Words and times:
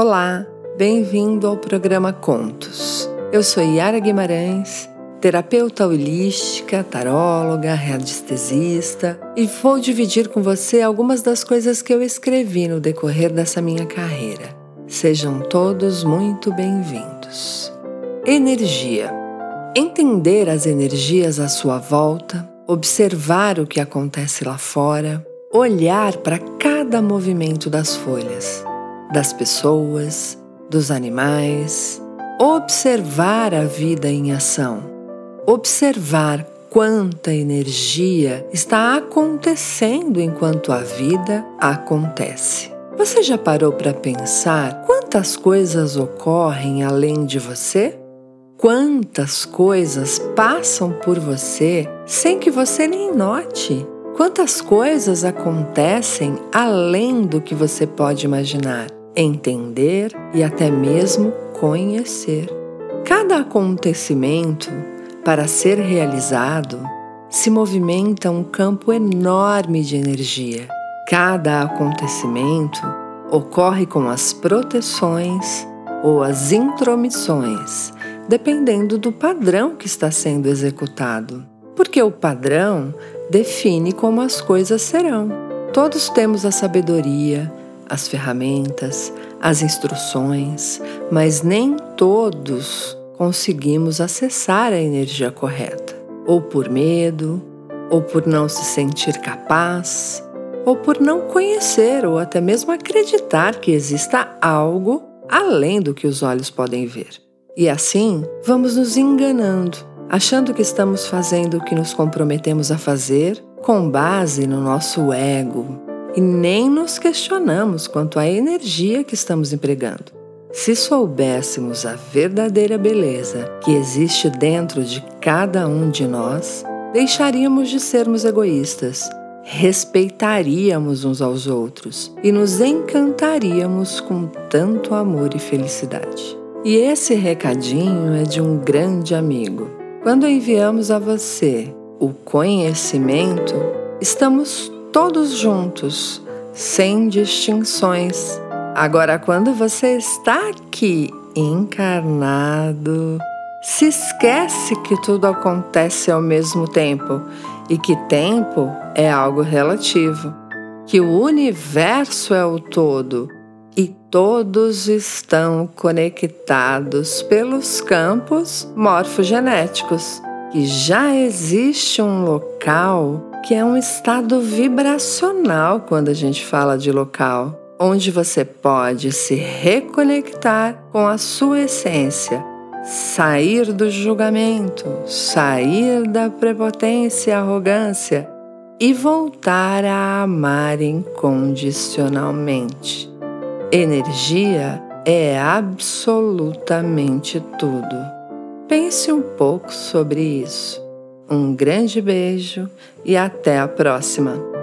Olá, 0.00 0.46
bem-vindo 0.76 1.44
ao 1.44 1.56
programa 1.56 2.12
Contos. 2.12 3.10
Eu 3.32 3.42
sou 3.42 3.60
Yara 3.60 3.98
Guimarães, 3.98 4.88
terapeuta 5.20 5.88
holística, 5.88 6.84
taróloga, 6.84 7.74
radiestesista 7.74 9.18
e 9.36 9.44
vou 9.60 9.80
dividir 9.80 10.28
com 10.28 10.40
você 10.40 10.82
algumas 10.82 11.20
das 11.20 11.42
coisas 11.42 11.82
que 11.82 11.92
eu 11.92 12.00
escrevi 12.00 12.68
no 12.68 12.78
decorrer 12.78 13.32
dessa 13.32 13.60
minha 13.60 13.86
carreira. 13.86 14.56
Sejam 14.86 15.40
todos 15.40 16.04
muito 16.04 16.54
bem-vindos. 16.54 17.72
Energia. 18.24 19.10
Entender 19.76 20.48
as 20.48 20.64
energias 20.64 21.40
à 21.40 21.48
sua 21.48 21.78
volta, 21.78 22.48
observar 22.68 23.58
o 23.58 23.66
que 23.66 23.80
acontece 23.80 24.44
lá 24.44 24.58
fora, 24.58 25.26
olhar 25.52 26.18
para 26.18 26.38
cada 26.38 27.02
movimento 27.02 27.68
das 27.68 27.96
folhas 27.96 28.64
das 29.12 29.32
pessoas, 29.32 30.38
dos 30.70 30.90
animais, 30.90 32.02
observar 32.38 33.54
a 33.54 33.64
vida 33.64 34.08
em 34.08 34.32
ação, 34.32 34.82
observar 35.46 36.44
quanta 36.70 37.32
energia 37.32 38.46
está 38.52 38.96
acontecendo 38.96 40.20
enquanto 40.20 40.72
a 40.72 40.78
vida 40.78 41.44
acontece. 41.58 42.70
Você 42.96 43.22
já 43.22 43.38
parou 43.38 43.72
para 43.72 43.94
pensar 43.94 44.84
quantas 44.84 45.36
coisas 45.36 45.96
ocorrem 45.96 46.84
além 46.84 47.24
de 47.24 47.38
você? 47.38 47.98
Quantas 48.56 49.44
coisas 49.44 50.18
passam 50.34 50.92
por 50.92 51.18
você 51.18 51.88
sem 52.04 52.38
que 52.38 52.50
você 52.50 52.88
nem 52.88 53.14
note? 53.14 53.86
Quantas 54.16 54.60
coisas 54.60 55.24
acontecem 55.24 56.36
além 56.52 57.22
do 57.22 57.40
que 57.40 57.54
você 57.54 57.86
pode 57.86 58.26
imaginar? 58.26 58.97
Entender 59.22 60.12
e 60.32 60.42
até 60.42 60.70
mesmo 60.70 61.32
conhecer. 61.58 62.48
Cada 63.04 63.38
acontecimento, 63.38 64.70
para 65.24 65.48
ser 65.48 65.78
realizado, 65.78 66.80
se 67.28 67.50
movimenta 67.50 68.30
um 68.30 68.44
campo 68.44 68.92
enorme 68.92 69.82
de 69.82 69.96
energia. 69.96 70.68
Cada 71.08 71.62
acontecimento 71.62 72.80
ocorre 73.30 73.86
com 73.86 74.08
as 74.08 74.32
proteções 74.32 75.66
ou 76.02 76.22
as 76.22 76.52
intromissões, 76.52 77.92
dependendo 78.28 78.98
do 78.98 79.10
padrão 79.10 79.74
que 79.74 79.86
está 79.86 80.10
sendo 80.10 80.48
executado. 80.48 81.44
Porque 81.74 82.02
o 82.02 82.10
padrão 82.10 82.94
define 83.30 83.92
como 83.92 84.20
as 84.20 84.40
coisas 84.40 84.82
serão. 84.82 85.28
Todos 85.72 86.08
temos 86.08 86.44
a 86.46 86.50
sabedoria, 86.50 87.52
as 87.88 88.08
ferramentas, 88.08 89.12
as 89.40 89.62
instruções, 89.62 90.80
mas 91.10 91.42
nem 91.42 91.76
todos 91.96 92.96
conseguimos 93.16 94.00
acessar 94.00 94.72
a 94.72 94.80
energia 94.80 95.30
correta, 95.30 95.96
ou 96.26 96.40
por 96.40 96.68
medo, 96.68 97.42
ou 97.90 98.02
por 98.02 98.26
não 98.26 98.48
se 98.48 98.64
sentir 98.64 99.18
capaz, 99.18 100.22
ou 100.64 100.76
por 100.76 101.00
não 101.00 101.22
conhecer 101.22 102.04
ou 102.04 102.18
até 102.18 102.40
mesmo 102.40 102.70
acreditar 102.70 103.56
que 103.56 103.72
exista 103.72 104.36
algo 104.40 105.02
além 105.28 105.80
do 105.80 105.94
que 105.94 106.06
os 106.06 106.22
olhos 106.22 106.50
podem 106.50 106.86
ver. 106.86 107.10
E 107.56 107.68
assim, 107.68 108.24
vamos 108.44 108.76
nos 108.76 108.96
enganando, 108.96 109.78
achando 110.08 110.54
que 110.54 110.62
estamos 110.62 111.06
fazendo 111.06 111.56
o 111.56 111.64
que 111.64 111.74
nos 111.74 111.92
comprometemos 111.92 112.70
a 112.70 112.78
fazer 112.78 113.42
com 113.62 113.90
base 113.90 114.46
no 114.46 114.60
nosso 114.60 115.12
ego, 115.12 115.87
e 116.18 116.20
nem 116.20 116.68
nos 116.68 116.98
questionamos 116.98 117.86
quanto 117.86 118.18
à 118.18 118.26
energia 118.26 119.04
que 119.04 119.14
estamos 119.14 119.52
empregando. 119.52 120.06
Se 120.50 120.74
soubéssemos 120.74 121.86
a 121.86 121.94
verdadeira 121.94 122.76
beleza 122.76 123.48
que 123.62 123.70
existe 123.70 124.28
dentro 124.28 124.82
de 124.82 125.00
cada 125.20 125.68
um 125.68 125.88
de 125.90 126.08
nós, 126.08 126.64
deixaríamos 126.92 127.68
de 127.68 127.78
sermos 127.78 128.24
egoístas, 128.24 129.08
respeitaríamos 129.44 131.04
uns 131.04 131.22
aos 131.22 131.46
outros 131.46 132.12
e 132.20 132.32
nos 132.32 132.60
encantaríamos 132.60 134.00
com 134.00 134.26
tanto 134.50 134.96
amor 134.96 135.36
e 135.36 135.38
felicidade. 135.38 136.36
E 136.64 136.74
esse 136.78 137.14
recadinho 137.14 138.12
é 138.16 138.24
de 138.24 138.40
um 138.40 138.58
grande 138.58 139.14
amigo. 139.14 139.70
Quando 140.02 140.26
enviamos 140.26 140.90
a 140.90 140.98
você 140.98 141.72
o 142.00 142.08
conhecimento, 142.08 143.54
estamos 144.00 144.76
todos 144.92 145.32
juntos, 145.32 146.22
sem 146.52 147.08
distinções. 147.08 148.40
Agora, 148.74 149.18
quando 149.18 149.52
você 149.52 149.96
está 149.96 150.48
aqui 150.48 151.10
encarnado, 151.34 153.18
se 153.62 153.86
esquece 153.86 154.74
que 154.82 155.00
tudo 155.02 155.26
acontece 155.26 156.10
ao 156.10 156.20
mesmo 156.20 156.68
tempo 156.68 157.20
e 157.68 157.76
que 157.76 157.94
tempo 158.08 158.72
é 158.94 159.10
algo 159.10 159.42
relativo, 159.42 160.32
que 160.86 161.00
o 161.00 161.20
universo 161.20 162.32
é 162.32 162.44
o 162.44 162.58
todo 162.58 163.28
e 163.76 163.88
todos 164.10 164.88
estão 164.88 165.68
conectados 165.76 167.22
pelos 167.22 167.80
campos 167.80 168.66
morfogenéticos, 168.74 170.22
que 170.50 170.64
já 170.66 171.14
existe 171.14 172.00
um 172.00 172.24
local 172.24 173.27
que 173.48 173.54
é 173.54 173.64
um 173.64 173.76
estado 173.78 174.42
vibracional 174.42 175.80
quando 175.80 176.10
a 176.10 176.12
gente 176.12 176.44
fala 176.44 176.76
de 176.76 176.92
local, 176.92 177.58
onde 177.80 178.10
você 178.10 178.44
pode 178.44 179.10
se 179.10 179.36
reconectar 179.36 180.84
com 180.92 181.06
a 181.06 181.16
sua 181.16 181.60
essência, 181.60 182.44
sair 182.84 183.72
do 183.72 183.90
julgamento, 183.90 184.84
sair 185.06 186.06
da 186.06 186.28
prepotência 186.28 187.30
e 187.30 187.32
arrogância 187.32 188.28
e 188.78 188.92
voltar 188.92 189.82
a 189.82 190.24
amar 190.24 190.82
incondicionalmente. 190.82 193.10
Energia 193.72 194.82
é 195.06 195.40
absolutamente 195.40 197.42
tudo. 197.58 197.96
Pense 198.68 199.10
um 199.10 199.22
pouco 199.22 199.72
sobre 199.72 200.20
isso. 200.20 200.86
Um 201.30 201.54
grande 201.54 202.00
beijo 202.00 202.70
e 203.04 203.16
até 203.16 203.58
a 203.58 203.68
próxima! 203.68 204.57